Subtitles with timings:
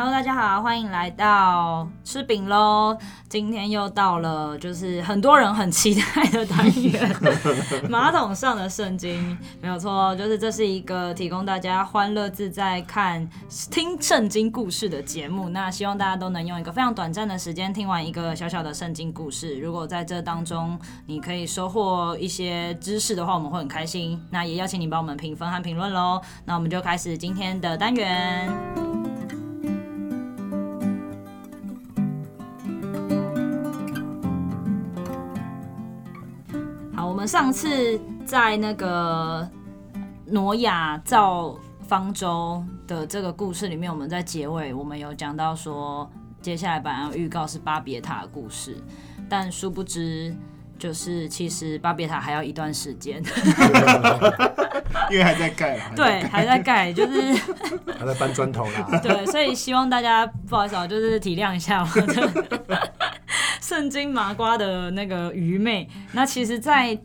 [0.00, 2.96] Hello，大家好，欢迎来到吃饼喽。
[3.28, 7.16] 今天又到了，就是很多人很期待的单元——
[7.90, 9.36] 马桶上的圣经。
[9.60, 13.28] 没有错，就是这是一个提供大家欢乐自在看
[13.72, 15.48] 听圣经故事的节目。
[15.48, 19.58] 那希望大家都能用一个非常短暂的时间听完一个小小的圣经故事。
[19.58, 24.24] 如果在这当中你可以收获一些知识的话，我们会很开心。
[24.30, 26.22] 那也邀请你帮我们评分和评论喽。
[26.44, 28.87] 那我们就开始今天的单元。
[37.18, 39.44] 们上次在那个
[40.26, 41.52] 挪亚造
[41.88, 46.08] 方舟的这个故事里面，我们在结尾我们有讲到说，
[46.40, 48.76] 接下来本来预告是巴别塔的故事，
[49.28, 50.32] 但殊不知
[50.78, 53.20] 就是其实巴别塔还要一段时间，
[55.10, 57.32] 因为还在盖啊，对，还在盖，就是
[57.98, 62.92] 还在搬砖头啦， 对，所以希望大家不好意思啊，就是体谅一下我的
[63.68, 65.86] 圣经麻瓜的那个愚昧。
[66.12, 66.98] 那其实，在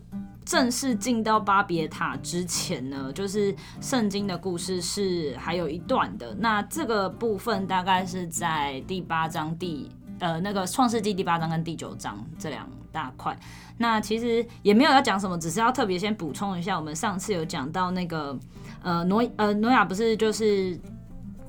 [0.46, 6.34] 正式进到巴别塔之前呢，就是圣经的故事是还有一段的。
[6.38, 13.38] 那这个部分大概是在第八章第呃那个创世纪第八章跟第九章这两大块。
[13.76, 18.34] 那其实也没有要讲什么，只是要特别先补充一下，我们上次有讲到那个
[18.82, 20.80] 呃挪呃挪亚不是就是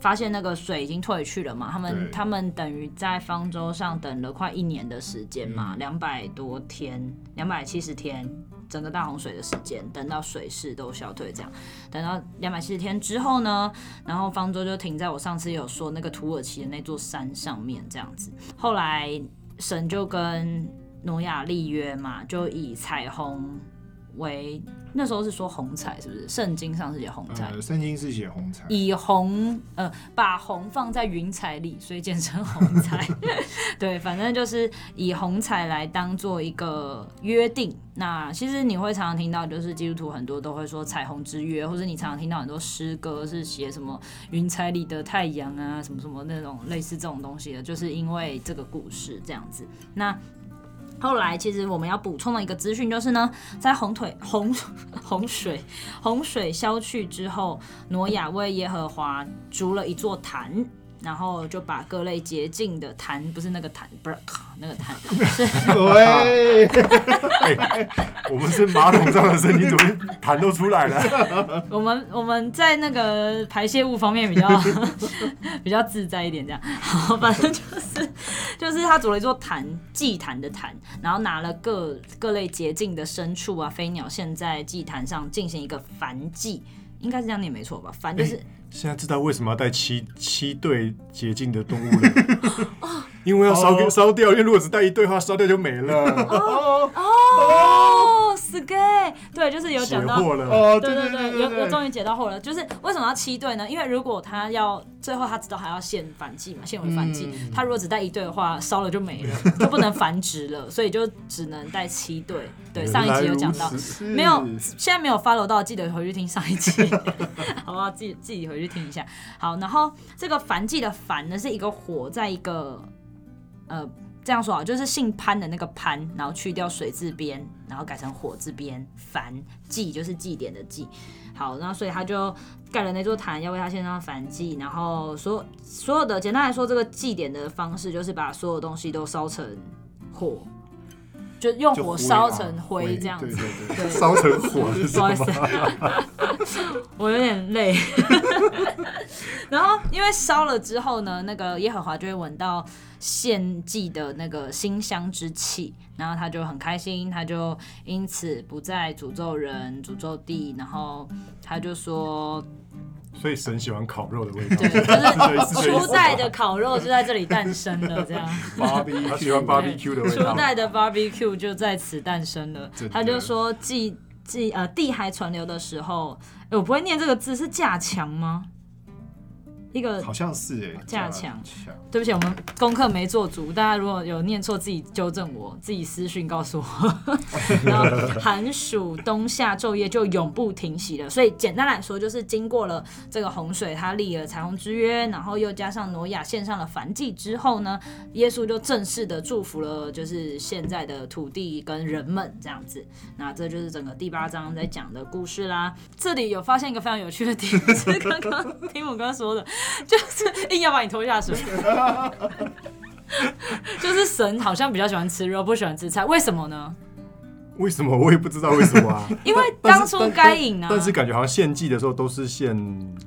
[0.06, 1.72] 发现那个水已经退去了嘛？
[1.72, 8.23] 他们他们等于在方舟上等了快一年的时间嘛，两百多天，两百七十天。
[8.70, 11.52] 整个大洪水的时间，等到水势都消退，这样
[11.89, 13.72] 等到两百七十天之后呢，
[14.06, 18.31] 然后方舟就停在我上次有说那个土耳其的那座山上面，这样子。
[18.56, 19.09] 后来
[19.58, 20.67] 神就跟
[21.02, 23.59] 挪亚立约嘛，就以彩虹
[24.18, 24.62] 为。
[24.98, 26.26] 那时候是说红彩是不是？
[26.30, 33.06] 圣经上是写红彩，呃，圣经是写红彩，以红呃把红放在云彩里，所以简称红彩。
[33.78, 37.75] 对，反正就是以红彩来当做一个约定。
[37.94, 44.00] 那其实你会常常听到，就是基督徒很多都会说彩虹之约，或者你常常听到很多诗歌是写什么
[44.31, 49.66] 云彩里的太阳啊，什么什么那种类似这种东西的，就是因为这个故事这样子。
[49.94, 50.18] 那
[51.00, 53.29] 后来，其实我们要补充的一个资讯就是呢，
[53.59, 54.53] 在红腿 洪
[55.03, 55.61] 洪水
[56.01, 60.66] 洪水消去之后，挪亚为耶和华筑了一座坛。
[61.06, 64.18] 然后就把各类洁净的痰，不是那个痰，不是
[64.58, 64.96] 那个坛。
[65.94, 66.68] 喂，
[68.32, 71.64] 我们是马桶上的圣经，怎么痰都出来了？
[71.70, 74.50] 我们我们在那个排泄物方面比较
[75.64, 76.60] 比较自在一点，这样。
[76.82, 78.10] 好，反正就是
[78.58, 86.64] 就是他组了一座坛，祭坛的坛，然后拿了各各类洁净的牲畜啊、飞鸟，现在祭坛上进行一个燔祭，
[87.00, 87.91] 应该是这样念没错吧？
[88.00, 88.38] 反正就是。
[88.38, 92.11] 欸现在知道为什么要带七七对洁净的动物了，
[93.23, 95.94] 因为要烧给烧掉，因为如果只带一对的话，烧掉就没了。
[95.94, 97.84] 哦哦，
[98.56, 98.76] 是给，
[99.34, 103.70] 对，就是有讲到哦，对对对，有有终于解到惑了，就是为什么要七对呢？
[103.70, 112.50] 因为如果他要最后他知道还要献燔祭嘛，限为燔祭，他如果只带一对的话，烧了就没了，就不能繁殖了，所以就只能带七对。
[112.74, 113.72] 对，上一集有讲到，
[114.02, 116.72] 没有，现在没有 follow 到，记得回去听上一集，
[117.64, 117.90] 好不好？
[117.90, 119.06] 自己自己回去听一下。
[119.38, 122.82] 好，然后这个燔祭的繁呢，是一个火在一个，
[123.68, 123.90] 呃，
[124.25, 129.31] 这样说啊，就是姓潘的那个潘，然后去掉水字边，然后改成火字边，凡
[129.69, 130.88] 祭就是祭典的祭。
[131.36, 132.36] 好，那所以他就
[132.72, 139.56] 盖了那座坛，要为他献上凡祭，然后所所有的简单来说，这个祭典的方式就是把所有东西都烧成
[140.12, 140.42] 火。
[141.51, 143.38] 就用火烧成灰这样子，
[143.75, 144.72] 对，烧成火。
[144.94, 145.25] 不好意思，
[146.97, 147.75] 我有点累。
[149.50, 152.66] 然后因为烧了之后呢，那个耶和华就会闻到
[153.00, 161.07] 献祭的那个馨香之气，然后他就很开心，他就因此不再诅咒人、诅咒地，然后
[161.44, 162.44] 他就说。
[163.21, 168.27] 所以神喜欢烤肉的味道，对，就是 初代的烤肉就在这里诞生了，这样。
[168.57, 170.31] 他喜欢 barbecue 的味道。
[170.31, 172.69] 初代的 barbecue 就在此诞生了。
[172.91, 176.19] 他就说，祭祭呃地还存留的时候，
[176.50, 178.44] 欸，我不会念这个字，是架墙吗？
[179.75, 181.38] 一个好像是哎，架强。
[181.92, 187.16] 对不起，我们功课没做足，大家如果有念错，自己纠正我，自己私讯告诉我。
[187.66, 187.86] 然后
[188.22, 191.10] 寒暑冬夏昼夜就永不停息了。
[191.10, 197.77] 所以简单来说，就是经过了这个洪水，他立了彩虹之约，然后又加上挪亚献上了燔祭之后呢，
[198.13, 202.86] 耶稣就正式的祝福了，就是现在的土地跟人们这样子。
[203.18, 205.75] 那这就是整个第八章在讲的故事啦。
[205.98, 209.45] 这里有发现一个非常有趣的点，是刚刚 听我刚刚说的。
[209.88, 211.35] 就是硬要把你拖下水。
[213.79, 216.75] 就是神好像比较喜欢吃肉，不喜欢吃菜，为什么呢？
[217.57, 217.96] 为什么？
[217.98, 219.07] 我也不知道为什么啊？
[219.24, 222.56] 因为当初该隐啊，但是感觉好像献祭的时候都是献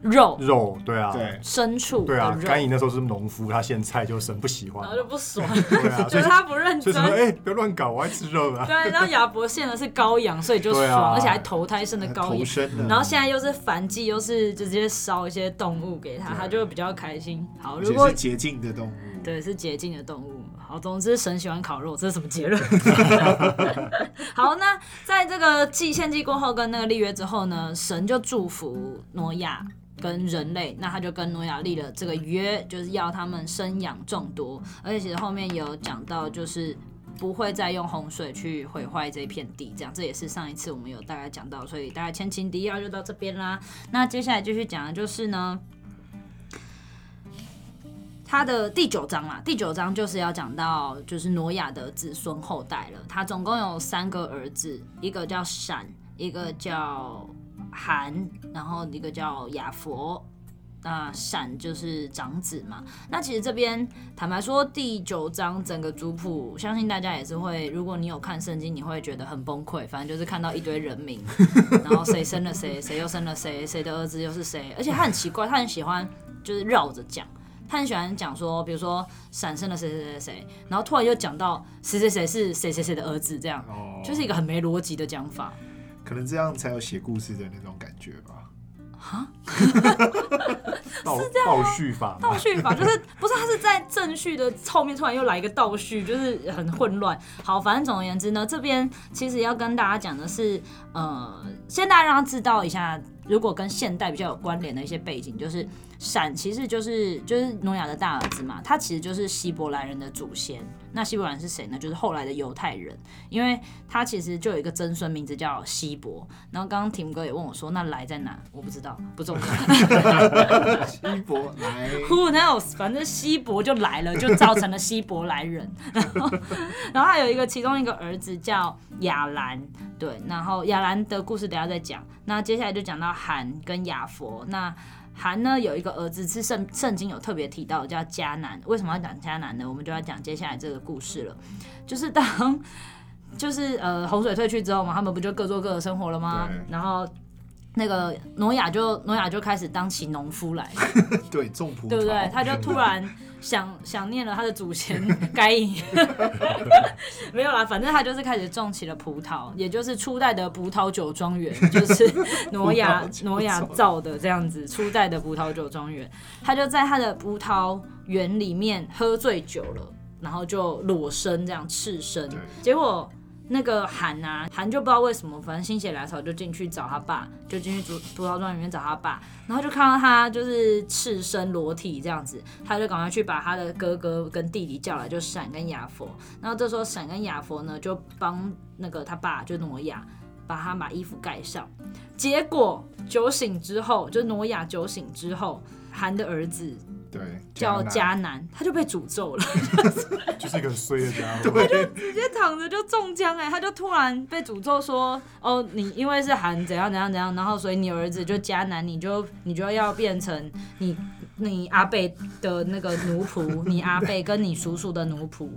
[0.03, 0.37] 肉。
[0.41, 2.39] 肉，对啊，对，牲畜，对啊。
[2.45, 8.65] 该隐那时候是农夫，他献菜就神不喜欢，然后就不爽，对啊， 觉得他不认真，哎、欸，不要乱搞，我爱吃肉啊。
[8.65, 17.47] 对，然后亚伯献的是羔羊，所以就爽，而且还投胎生的羔羊，然后现在又是燔祭，又是直接烧一些动物给他，他就会比较开心。
[17.61, 18.93] 好，如果是洁净的动物，
[19.23, 20.43] 对，是洁净的动物。
[20.69, 22.63] 好，总之神喜欢烤肉，这是什么结论？
[24.37, 29.67] 好，那在这个祭献祭过后跟那个立约之后呢，神就祝福挪亚
[29.99, 36.77] 跟人类，那他就跟挪亚立了这个约，就是要他们生养众多，而且其实后面有讲到，就是
[37.19, 43.59] 不会再用洪水去毁坏这一片地，这样这也是上一次我们有大概讲到，所以大概前情提要就到这边啦。
[43.91, 45.59] 那接下来继续讲的就是呢。
[48.31, 53.01] 他的第九章啦，第九章就是要讲到就是挪亚的子孙后代了。
[53.09, 57.27] 他总共有三个儿子，一个叫闪，一个叫
[57.73, 60.23] 含，然后一个叫雅佛。
[60.83, 62.85] 那闪就是长子嘛。
[63.11, 69.89] 那其实这边坦白说，第九章整个族谱，相信大家也是会，如果你有看圣经，你会觉得很崩溃。
[69.89, 71.25] 反正就是看到一堆人名，
[71.83, 74.75] 然后谁生了谁，谁又生了谁，谁的儿子又是谁。
[74.77, 76.07] 而且他很奇怪，他很喜欢
[76.45, 77.27] 就是绕着讲。
[77.69, 85.53] 他很喜欢讲说，比如说闪生了谁谁谁谁，然后突然又讲到谁谁谁是谁谁谁的儿子，这样，哦、就是一个很没逻辑的讲法。
[86.05, 88.35] 可能这样才有写故事的那种感觉吧？
[88.99, 89.29] 哈？
[91.05, 92.19] 倒是这样倒叙法？
[92.21, 97.17] 倒叙法就是不是他是在正序的后面突然又来一个倒叙，就是很混乱。
[97.45, 100.61] 好，反正总而言之呢，这边其实要跟大家讲的是，
[100.93, 105.69] 呃，先大家让他知道一下，如果跟现代比较有关联的一些背景，就是。
[105.99, 110.63] 闪其实就是就是挪亚的大儿子嘛，他其实就是希伯来人的祖先。
[110.93, 111.79] 那希伯来人是谁呢？
[111.79, 112.97] 就是后来的犹太人，
[113.29, 116.27] 因为他其实就有一个曾孙名字叫希伯。
[116.51, 118.39] 然后刚刚婷哥也问我说，那来在哪？
[118.53, 119.43] 我不知道，不重要。
[120.87, 122.77] 希伯来，Who knows？
[122.77, 125.71] 反正希伯就来了，就造成了希伯来人。
[125.93, 126.31] 然后，
[126.95, 129.61] 然后还有一个其中一个儿子叫亚兰，
[129.99, 132.03] 对，然后亚兰的故事等下再讲。
[132.25, 134.73] 那接下来就讲到韩跟雅佛，那。
[135.19, 138.61] 含呢有一个儿子，是圣圣经有特别提到叫迦南。
[138.67, 139.69] 为什么要讲迦南呢？
[139.69, 141.37] 我们就要讲接下来这个故事了。
[141.87, 142.25] 就是当
[143.37, 146.49] 就是呃洪水退去之后嘛，他们不就各做各的生活了吗？
[146.71, 147.07] 然后
[147.79, 150.71] 那个挪亚就挪亚就开始当起农夫来，
[151.31, 152.31] 对，种葡萄，对不对？
[152.31, 153.09] 他就突然。
[153.41, 155.01] 想想念了他的祖先
[155.33, 155.81] 该隐，
[157.33, 162.13] 没有啦，反正他就是开始种起了葡萄，也就是初代的葡萄酒庄园，就是
[162.51, 166.11] 挪亚挪亚造的这样子，初代的葡萄酒庄园，
[166.43, 169.89] 他就在他的葡萄园里面喝醉酒了，
[170.21, 172.29] 然后就裸身这样赤身，
[172.61, 173.09] 结果。
[173.49, 186.09] 那个韩啊，韩就不知道为什么，反正心血来潮就进去找他爸，就进去葡葡萄庄里面找他爸，然后就看到他就是赤身裸体这样子，他就赶快去把他的哥哥跟弟弟叫来，就闪跟雅佛。
[186.43, 190.07] 然后这时候闪跟雅佛呢就帮那个他爸就挪亚
[190.47, 191.69] 把他把衣服盖上，
[192.17, 196.77] 结果酒醒之后，就挪亚酒醒之后，韩的儿子。
[197.11, 197.21] 对，
[197.55, 199.45] 叫迦南，他就被诅咒了，
[200.39, 210.97] 就是一个衰的家伙， 他就直接躺着就中枪哎，他就突然被诅咒说，哦，你因为是韩怎样怎样怎样，然后所以你儿子就迦南，你就你就要变成 你
[211.37, 215.49] 你阿贝的那个奴仆，你阿贝跟你叔叔的奴仆。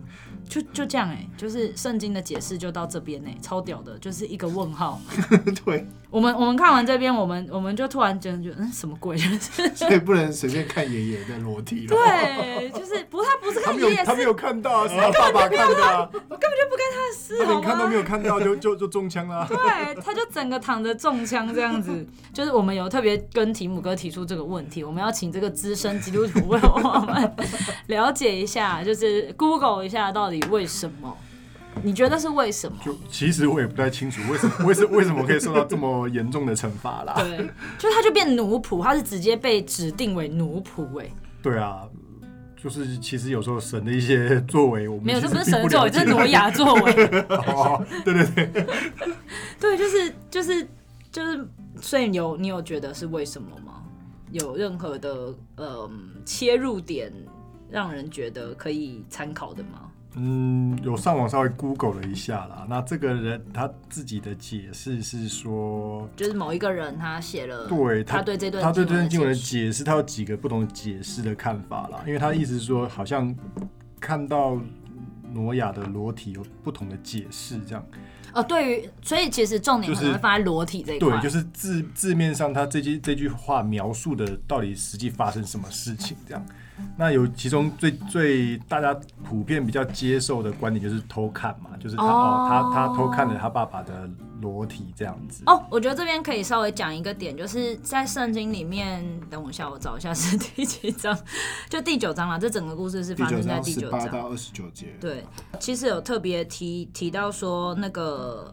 [0.51, 5.00] 就就这样哎、欸，就是圣经的解释就到这边哎、欸，超屌的，就是一个问号。
[5.63, 9.17] 对，我们我们看完这边，我们我们就突然觉得，嗯，什么鬼？
[9.74, 11.96] 所以不能随便看爷爷在裸体了。
[11.96, 16.12] 对，就是不，他不是看爷爷，他没有看到，是他爸爸看到。
[16.12, 19.48] 我，根本就不跟他的事，他连看都没有看到，就就就中枪了。
[19.48, 22.05] 对，他就整个躺着中枪这样子。
[22.34, 27.36] 就是我们有特别跟提姆哥提出这个问题，我们要请这个资深基督徒为我们
[27.88, 30.40] 了解一下，就是 Google 一下到底。
[30.50, 31.17] 为什么？
[31.83, 32.77] 你觉得是为什么？
[32.83, 37.13] 就其实我也不太清楚为什么， 为什为什么可以受到这么严重的惩罚啦？
[37.17, 37.38] 对，
[37.77, 41.10] 就他就变奴仆，他是直接被指定为奴仆哎。
[41.41, 41.88] 对啊，
[42.62, 46.91] 就是其实有时候神的一些作为，我们没有，这不是神的作为，这是挪亚作为
[47.29, 47.83] 哦。
[48.03, 48.67] 对对对，
[49.60, 50.67] 对， 就是就是
[51.12, 51.48] 就是，
[51.79, 53.81] 所以有你有觉得是为什么吗？
[54.31, 55.89] 有任何的呃
[56.25, 57.12] 切入点
[57.69, 59.89] 让人觉得可以参考的吗？
[60.15, 62.65] 嗯，有上网稍微 Google 了一下啦。
[62.70, 72.03] 那这个人他自己的解释是说，就是某一个人他写了，对他，他对这段他对这段经文的解释，他有几个不同的解释的看法啦。
[72.06, 73.34] 因为他的意思是说，好像
[74.01, 74.58] 看到
[75.34, 77.86] 挪亚的裸体有不同的解释，这样。
[78.34, 81.10] 哦，对于，所以其实重点可能会放在裸体这一块。
[81.10, 86.46] 对，就是字字面上他这句这句话描述的到底实际发生什么事情这样。
[86.98, 94.10] 那有其中最最大家普遍比较接受的观点就是偷看嘛，就是他哦，哦他他偷看了他爸爸的
[94.42, 95.44] 裸体这样子。
[95.46, 101.18] 哦，我觉得这边可以稍微讲一个点，就是在圣经里面，等我一下，我找一下是第几章，
[101.70, 102.40] 就第九章了。
[102.40, 104.88] 这整个故事是发生在第九章，十八到二十九节。
[105.00, 105.24] 对，
[105.60, 108.51] 其实有特别提提到说，那个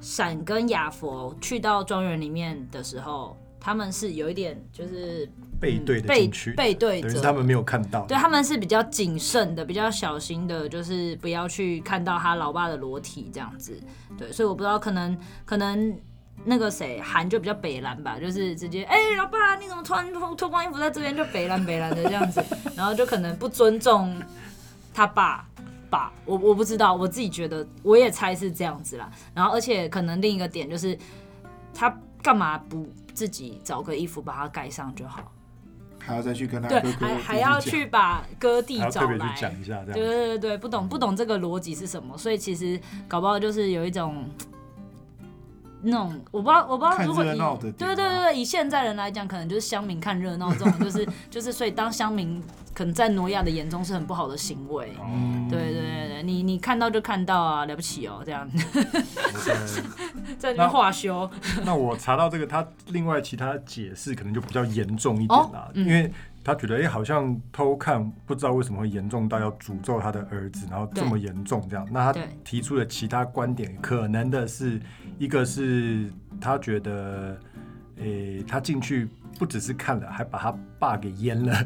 [0.00, 5.28] 闪跟亚佛去到庄园里面的时候，他们是有一点就是。
[5.60, 8.04] 背对的进去，背对着，他们没有看到。
[8.04, 13.80] 对，他们是比较谨慎的，比较小心的，就是不要去看到他老爸的裸体这样子。
[14.18, 15.16] 对，所以我不知道，可能
[15.46, 15.98] 可能
[16.44, 22.44] 那个谁韩就比较北蓝吧，就是直接哎、欸，老爸你怎么穿脱光衣服在这边就北蓝北蓝的这样子，
[22.76, 24.20] 然后就可能不尊重
[24.92, 25.48] 他爸
[25.88, 26.12] 爸。
[26.26, 29.10] 我我不知道，我自己觉得我也猜是这样子啦。
[29.32, 30.98] 然后而且可能另一个点就是
[31.72, 35.32] 他干嘛不自己找个衣服把它盖上就好？
[35.98, 42.78] 还要再去跟他哥哥对，还还要去把哥弟找来，讲一下，对对对对，不懂不懂这个逻辑是什么，所以其实
[43.08, 44.28] 搞不好就是有一种
[45.84, 47.38] 那种我不知道我不知道，如果以
[47.72, 58.48] 对对对对以现在人来讲，可能就是乡民看热闹这种，就是 就是所以当乡民可能在挪亚的眼中是很不好的行为，嗯、对对对对，你你看到就看到啊，了不起哦这样.
[60.38, 61.30] 在那话修。
[61.64, 66.10] 那我查到这个，他另外其他解释可能就比较严重一点啦，哦嗯、因为
[66.44, 71.88] 他觉得哎、欸，好像偷看不知道为什么会严重到要诅咒他的儿子，然后这么严重这样。
[71.90, 74.78] 那他提出的其他观点，可能的是
[75.18, 77.40] 一个是他觉得，
[77.96, 79.08] 诶、欸，他进去
[79.38, 81.64] 不只是看了，还把他爸给淹了。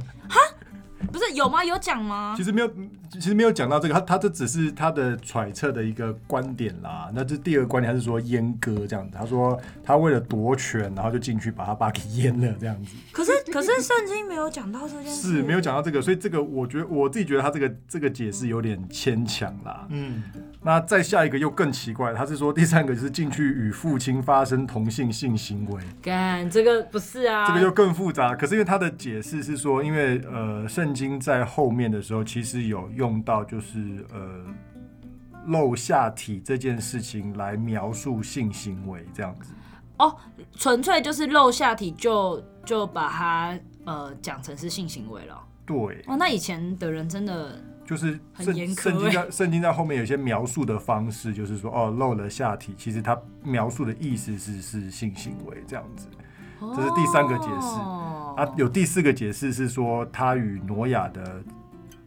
[1.13, 1.65] 不是有吗？
[1.65, 2.35] 有讲吗？
[2.37, 2.71] 其实没有，
[3.11, 3.95] 其实没有讲到这个。
[3.95, 7.11] 他他这只是他的揣测的一个观点啦。
[7.15, 9.17] 那这第二个观点，他是说阉割这样子。
[9.17, 12.95] 他说他为了夺权，然后就进去把他爸给阉了这样子。
[13.13, 19.87] 可是可是圣经没有讲到这件事，是没有讲到这个，所以这个我觉得我自己觉得他这个这个解释有点牵强啦。
[19.91, 20.23] 嗯。
[20.61, 25.81] 那再下一个又更奇怪，他是说第三个就是进去与父亲发生同性性行为。
[26.03, 27.47] 干，这个不是啊。
[27.47, 28.35] 这个就更复杂。
[28.35, 34.45] 可是因为他的解释是说，因为呃，圣经在后面的时候其实有用到就是呃
[35.47, 39.53] 露下体这件事情来描述性行为这样子。
[39.99, 40.15] 哦，
[40.57, 45.41] 纯粹就是露下体就就把它呃讲成是性行为了。
[45.67, 46.05] 对。
[46.07, 47.59] 哦，那以前的人真的。
[47.89, 56.07] 就是圣圣经在圣经在后面有些描述的方式，就是说哦露了下体，其实他描述的意思是是性行为这样子，
[56.61, 57.79] 这是第三个解释。
[58.39, 61.43] 哦、啊，有第四个解释是说他与挪亚的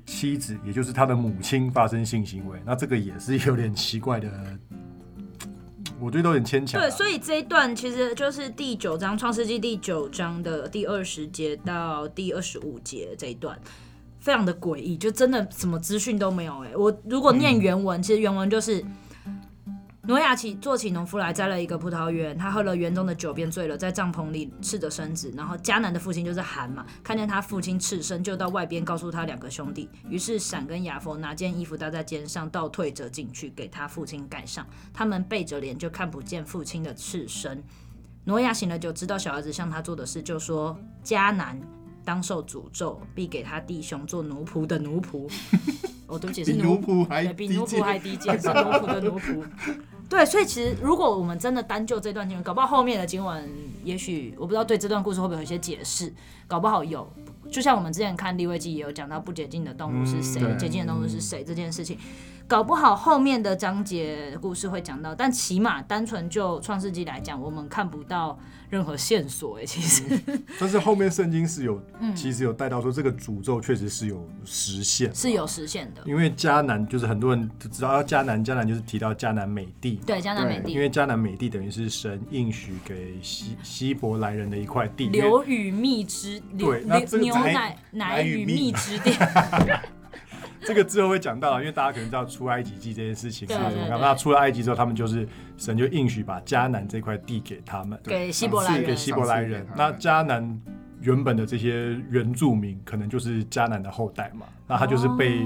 [0.06, 4.32] 妻子，也就是他的母亲发生性行为，那这个也是有点奇怪的，
[6.00, 6.80] 我觉得都有点牵强。
[6.80, 13.60] 对，所以这一段其实就是第九章创世纪第九章的第二十节到第二十五节这一段。
[14.20, 16.76] 非常的诡异，就真的什么资讯都没有哎、欸。
[16.76, 18.86] 我如果念原文，嗯、其实原文就是
[20.08, 25.32] 挪亚起做起农夫来，栽了一个葡萄园，他喝了园中的酒，便醉了，在帐篷里赤着身子。
[25.38, 29.88] 然后迦南的父亲就是含嘛，看见他父亲赤身，就到外边告诉他两个兄弟。
[30.10, 34.66] 于是闪跟亚佛拿件衣服搭在肩上，倒退着进去给他父亲盖上。
[34.92, 37.64] 他们背着脸，就看不见父亲的赤身。
[38.24, 41.62] 挪亚醒了，就知道小儿子向他做的事，就说迦南。
[42.04, 45.32] 当受诅咒，必给他弟兄做奴仆的奴仆。
[46.08, 49.44] 哦，对不起，是奴仆 还比奴仆还低贱，是奴仆的奴仆。
[50.12, 53.50] 对，所以其实如果我们真的单就这段经文，搞不好后面的经文，
[53.82, 56.14] 也许我不知道对这段故事会不会有一些解释，
[56.50, 57.10] 搞不好有。
[57.50, 61.98] 就像我们之前看立位记也有讲到不洁净的动物是谁，洁净、嗯、的动物是谁这件事情。
[62.52, 68.38] 搞不好后面的章节故事会讲到，但起码单纯就创世纪来讲，我们看不到
[68.70, 70.44] 任何线索哎、欸，其实、嗯。
[70.60, 76.02] 但是后面圣经是有，嗯、其实有带到说这个诅咒确实是有实现，是有实现的。
[76.06, 89.14] 因为迦南就是很多人都知道迦南，迦南就是提到迦南美地，对迦南美地，因为迦南美地等于是神应许给希希伯来人的一块地，流与蜜之地，对，那牛奶奶与蜜之地。
[90.74, 93.98] 这个之后会讲到，因为大家可能知道出埃及记这件事情是什么。
[94.00, 98.86] 那出了埃及之后，他们就是神就应许把迦南这块地给他们，给希伯来人。
[98.86, 99.68] 给希伯来人。
[99.76, 100.62] 那迦南
[101.02, 104.46] 原本的这些原住民，可能就是迦南的后代嘛。
[104.66, 105.42] 那他就是被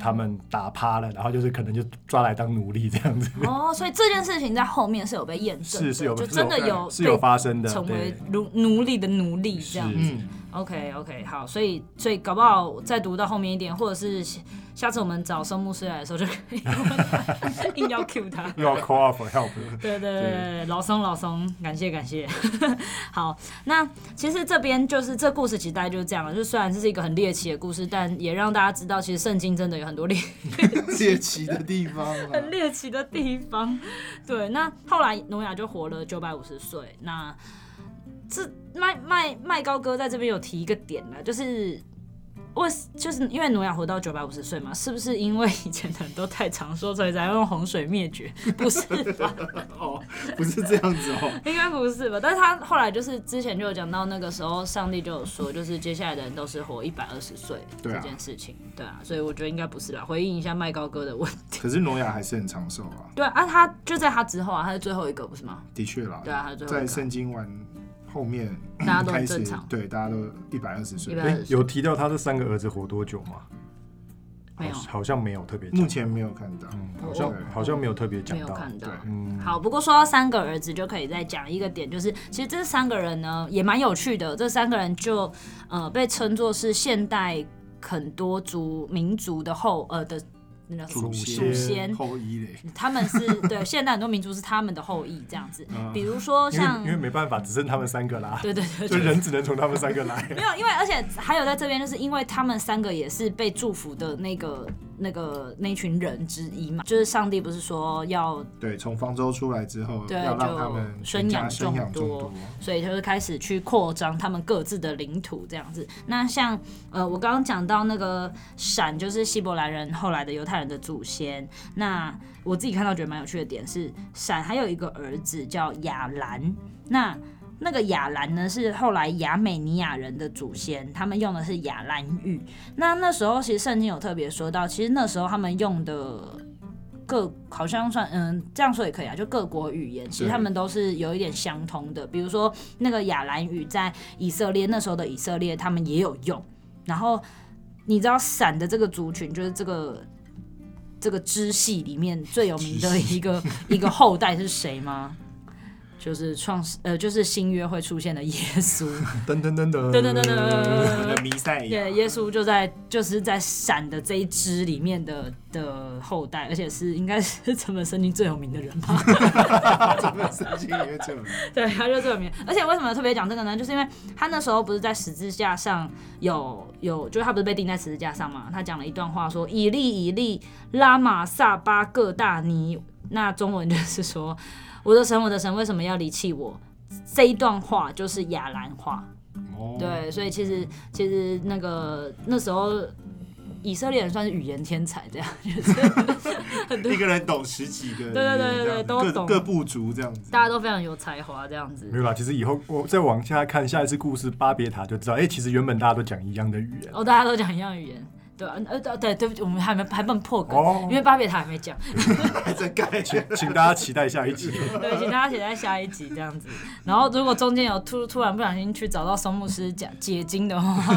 [0.00, 3.30] 他们打趴了，然后就是可能就抓来当奴隶这样子。
[3.44, 10.14] 哦，所以这件事情在后面是有被验证，是是有就真的有是有发生的，成为奴奴隶的奴隶这样子。
[10.54, 14.22] OK OK，好，所以所以搞不好再读到后面一点，或者是
[14.72, 16.62] 下次我们找生牧师来的时候就可以
[17.74, 19.50] 硬要 cue 他，又 要 call out for help。
[19.80, 22.24] 对对对，对老松老松，感谢感谢。
[23.12, 23.84] 好，那
[24.14, 30.16] 其实这边就是这故事其实大概就是这样了，就虽然这是一个很猎奇的故事，但也让大家知道，其实圣经真的有很多猎
[30.98, 33.76] 猎奇的地方，很猎奇的地方。
[34.24, 37.34] 对，那后来挪亚就活了九百五十岁，那。
[38.30, 41.80] 是麦麦麦高哥在这边有提一个点呢，就是
[42.54, 48.32] 为就是因为挪亚活到九百五十岁嘛，是不是因为以前的人都太长寿，所以才用洪水灭绝？
[48.56, 48.80] 不是
[49.14, 49.34] 吧？
[49.76, 50.00] 哦，
[50.36, 52.20] 不是这样子哦， 应该不是吧？
[52.22, 60.04] 但是他后来就是之前就有讲到，那个时候上帝就有说，就是接下来的人都是活一百二十岁这件事情，对啊，所以我觉得应该不是啦。
[60.04, 61.58] 回应一下麦高哥的问题。
[61.60, 63.10] 可是挪亚还是很长寿啊。
[63.16, 65.60] 对啊，他就在他之后啊，他是最后一个，不是吗？
[65.74, 66.20] 的确啦。
[66.24, 66.66] 对啊，他。
[66.66, 67.50] 在圣经完。
[68.14, 71.16] 后面大家都很正常，对，大家都一百二十岁。
[71.48, 73.42] 有提到他这三个儿子活多久吗？
[74.56, 78.88] 没有，好像没有特别，目前没有看到，嗯，好像好像没有特别讲到，没有看到。
[79.04, 85.32] 嗯，好，不过说到三个儿子，就可以再讲一个点，就是其实这三个人呢也蛮有趣的，这三个人就
[85.68, 87.44] 呃被称作是现代
[87.82, 90.22] 很多族民族的后呃的。
[90.88, 91.12] 祖
[91.52, 93.18] 先后裔嘞，他们是
[93.48, 100.26] 对现代很多民族是他们的后裔这样子， 比如说像因为没办法，只剩他们三个啦， 对对对，就人只能从他们三个来。
[100.34, 104.66] 没有，因为而且还有在这边，就是因为他们三个也是被祝福的那个
[104.98, 115.86] 那个那群人之一嘛，就是上帝不是说要对从方舟出来之后，对，要让他们生养众多，所以就是开始去扩张他们各自的领土这样子。
[116.06, 116.58] 那像
[116.90, 121.48] 呃，我刚刚讲到那个闪，就是希伯来人后来的犹太人的祖先。
[121.74, 126.54] 那我自己看到觉得蛮有趣的点是，闪还有一个儿子叫亚兰。
[126.86, 127.16] 那
[127.64, 132.40] 那个亚兰呢，是后来亚美尼亚人的祖先，他们用的是亚兰语。
[132.76, 136.38] 那那时候其实圣经有特别说到，其实那时候他们用的
[137.06, 142.06] 各好像算嗯这样说也可以啊，就各国语言其实他们都是有一点相通的。
[142.06, 146.44] 比如说那个亚兰语在以色列那时候的以色列他们也有用。
[146.84, 147.18] 然后
[147.86, 150.00] 你知道闪的这个族群就是这个。
[151.00, 155.14] 这个支系里面最有名的一个一个后代是谁吗？
[156.04, 158.84] 就是创世呃，就是新约会出现的耶稣。
[159.26, 161.64] 噔噔噔噔噔噔噔噔，弥赛亚。
[161.64, 169.02] 耶耶稣就在就是在闪的这一支里面的的后代，而且是应该是这本圣经最有名的人吧？
[169.98, 171.32] 这本圣经里面最有名。
[171.54, 172.30] 对，他就最有名。
[172.46, 173.56] 而且为什么特别讲这个呢？
[173.56, 175.90] 就是因为他那时候不是在十字架上
[176.20, 178.50] 有有，就是他不是被钉在十字架上嘛？
[178.52, 180.38] 他讲了一段话说：“以利以利，
[180.72, 182.78] 拉玛撒巴各大尼。”
[183.10, 184.36] 那中文就是说
[184.84, 186.56] ：“我的神，我的神，为什么要离弃我？”
[187.12, 189.04] 这一段话就是亚兰话。
[189.58, 189.76] 哦。
[189.80, 192.80] 对，所以其实其实那个那时候。
[193.66, 195.72] 以色列人算是语言天才，这样 就是
[196.68, 201.88] 很多一个人懂十几个，对对对对对，都懂各部族这样子，大家都非常有才华这样子。
[201.90, 208.06] 没有啦，其实以后我再往下看下一次故事巴别塔就知道，哎、欸，其实原本大家都讲一样的语言，哦，大家都讲一样语言。
[208.36, 211.76] 对，呃，对对对不起，我们还没还不能破梗，哦、因为巴别塔还没讲，
[212.44, 214.50] 还在盖，请请大家期待下一集。
[214.80, 216.48] 对，请大家期待下一集这样子。
[216.84, 220.94] 然后，如果中间有突突然不小心去找到松牧师讲解经的话，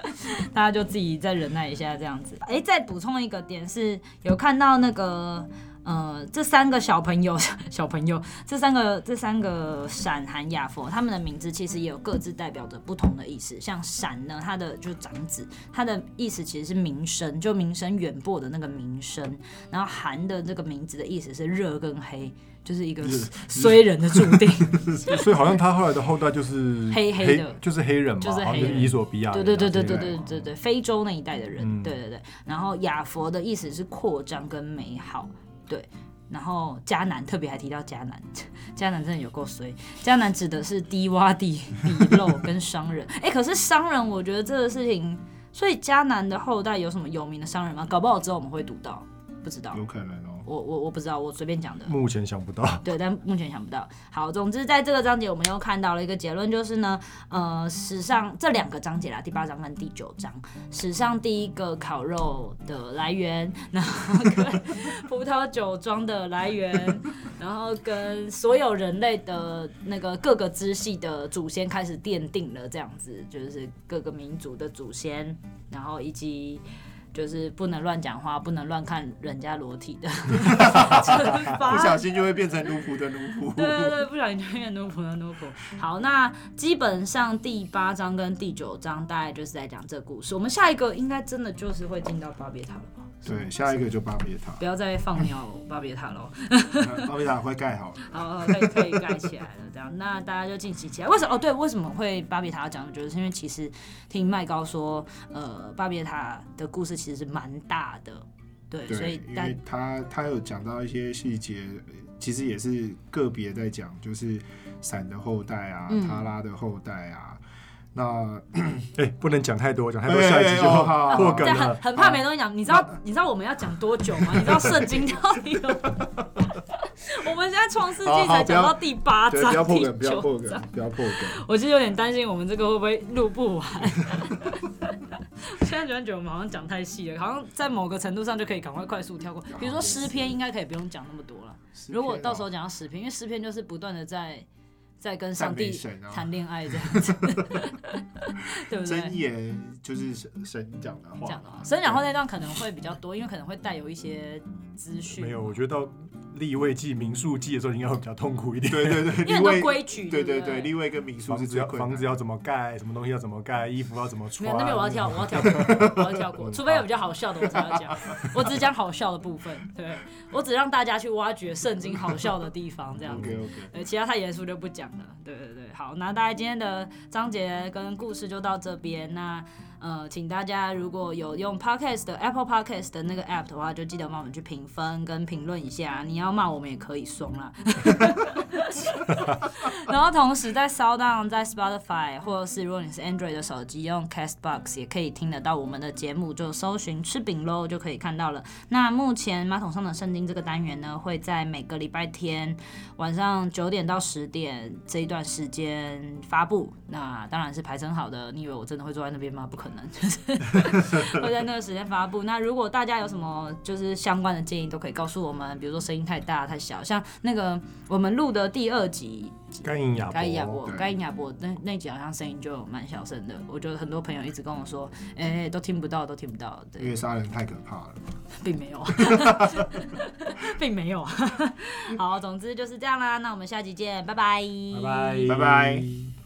[0.54, 2.36] 大家就自己再忍耐一下这样子。
[2.40, 5.46] 哎，再补充一个点是，有看到那个。
[5.88, 7.34] 呃，这三个小朋友，
[7.70, 13.58] 小朋友，这三个这三个闪、含、雅佛，他们的名字其实也有各自代表着不同的意思。
[13.58, 19.34] 像闪呢，他的就是长子，他的意思其实是名声，就名声远播的那个名声。
[19.70, 22.30] 然后含的这个名字的意思是热跟黑，
[22.62, 23.02] 就是一个
[23.48, 24.46] 衰人的注定。
[25.16, 32.20] 所以好像他后来的后代就是黑黑的，就是黑人嘛，就是黑人，伊索比亚，对对对对对对对对，非洲那一带的人，嗯、对对对。
[32.44, 35.26] 然后雅佛的意思是扩张跟美好。
[35.68, 35.88] 对，
[36.30, 38.22] 然后迦南特别还提到迦南，
[38.76, 39.74] 迦南真的有够衰。
[40.02, 43.06] 迦南指的是低洼地、 鄙陋跟商人。
[43.22, 45.18] 哎，可是商人，我觉得这个事情，
[45.52, 47.86] 所以迦南的后代有什么有名的商人吗？
[47.88, 49.02] 搞不好之后我们会读到，
[49.42, 49.74] 不知道。
[49.76, 50.27] 有可能。
[50.48, 51.84] 我我我不知道，我随便讲的。
[51.88, 52.64] 目前想不到。
[52.82, 53.86] 对，但目前想不到。
[54.10, 60.32] 好，总之在这个章节，我们又看到了一个结论，就是呢，呃，史上这两个章节啦，第八章跟第九章，
[60.70, 64.62] 史上第一个烤肉的来源，然后跟
[65.08, 67.00] 葡萄酒庄的来源，
[67.38, 75.36] 然后跟所有人类的那个各个支系的祖先开始奠定了这样子，就是各个民族的祖先，
[75.70, 76.60] 然后以及。
[77.12, 80.08] 就是不能乱讲话，不能乱看人家裸体的
[81.58, 83.54] 不小心就会变成奴仆的奴仆。
[83.54, 85.46] 对对对，不小心就变奴仆的奴仆。
[85.78, 90.34] 好，那基本上第八章跟第九章大概就是在讲这个故事。
[90.34, 92.97] 我们下一个应该真的就是会进到巴别塔了吧？
[93.24, 94.52] 对，下一个就巴别塔。
[94.52, 96.30] 不要再放鸟巴别塔喽。
[97.06, 97.96] 巴别塔会盖好了。
[98.10, 99.64] 好， 可以可以盖起来了。
[99.72, 101.08] 这样，那大家就敬请期待。
[101.08, 101.34] 为什么？
[101.34, 102.90] 哦，对，为什么会巴别塔要讲？
[102.92, 103.70] 就是因为其实
[104.08, 108.12] 听麦高说，呃，巴别塔的故事其实是蛮大的。
[108.70, 111.66] 对，对，所以因为他他有讲到一些细节，
[112.18, 114.40] 其实也是个别在讲，就是
[114.80, 117.37] 闪的后代啊，嗯、他拉的后代啊。
[117.98, 118.40] 那
[118.96, 121.52] 哎、欸，不能讲太多，讲太多下一集就破梗了。
[121.52, 122.56] 很很怕没东西讲。
[122.56, 124.28] 你知道你知道我们要讲多久吗？
[124.34, 125.60] 你知道圣经到底有？
[127.28, 131.14] 我们现在创世纪才讲到第八章，不要破梗，不要破梗，不要破梗。
[131.48, 133.66] 我其实有点担心我们这个会不会录不完。
[135.62, 139.42] 现在突然觉得我们好像讲太细了，好像在某个程度上就可以赶快快速跳过。
[139.58, 141.54] 比如说诗篇，应该可以不用讲那么多了。
[141.88, 144.44] 如果到时候讲到诗篇，因为诗篇就是不断的在。
[144.98, 145.70] 在跟上帝
[146.12, 147.12] 谈恋爱这样子，
[148.68, 148.84] 对不对？
[148.84, 154.40] 真言就是神讲的话，讲的话，神讲话那段可能会比较多，因为可能会带有一些
[154.76, 155.24] 资讯。
[155.24, 155.88] 没有，我觉得到
[156.38, 158.72] 利未记、民宿记的时候应该会比较痛苦一点。
[158.72, 160.08] 对对对，因为很多规矩。
[160.08, 164.44] 对对对，立位跟民宿是只要房子要怎么盖，什么东西要怎么盖，衣服要怎么穿。
[164.44, 165.50] 没有，那边我要跳，我要跳过，
[165.96, 167.96] 我要跳过， 除非有比较好笑的我才要讲。
[168.34, 169.96] 我只讲好笑的部分，对，
[170.32, 173.36] 我只让大家去挖掘圣经好笑的地方，这样子。
[173.72, 175.04] 对，其他太严肃就不讲了。
[175.24, 175.64] 对对对。
[175.74, 179.12] 好，那大家今天的章节跟故事就到这边。
[179.14, 179.44] 那
[179.80, 186.02] 呃，请大家如果有用 Podcast 的 Apple Podcast 的那个 App 的话，就记得帮我们去评分跟评论一下。
[186.06, 187.52] 你要骂我们也可以松啦。
[189.88, 198.42] 然后同时在 Sound，在 Spotify，或者是如果你是 Android 的手机用 Castbox 也可以听得到我们的节目，就搜寻吃饼喽就可以看到了。
[198.68, 202.56] 那目前马桶上的圣经这个单元呢，会在每个礼拜天
[202.96, 206.72] 晚上九点到十点这一段时间发布。
[206.88, 208.32] 那当然是排成好的。
[208.32, 209.46] 你以为我真的会坐在那边吗？
[209.50, 209.88] 不可能。
[209.90, 210.18] 就是
[211.20, 212.22] 会在那个时间发布。
[212.22, 215.58] 那如果大家有什么就是相关的建议，都可以告诉我们。
[215.58, 217.58] 比如说声音太大太小，像那个
[217.88, 219.32] 我们录的第二集
[219.64, 223.34] 该隐亚伯，该隐亚伯，该隐亚伯那那集好像声音就蛮小声的。
[223.48, 226.62] 我觉得很多朋友一直跟我说，哎、欸，都听不到，都听不到。
[226.70, 227.94] 对，因为杀人太可怕了，
[228.44, 228.84] 并没有，
[230.60, 231.02] 并没有。
[231.96, 233.16] 好，总之就是这样啦。
[233.18, 234.42] 那我们下集见，拜拜，
[234.76, 236.17] 拜拜，拜拜。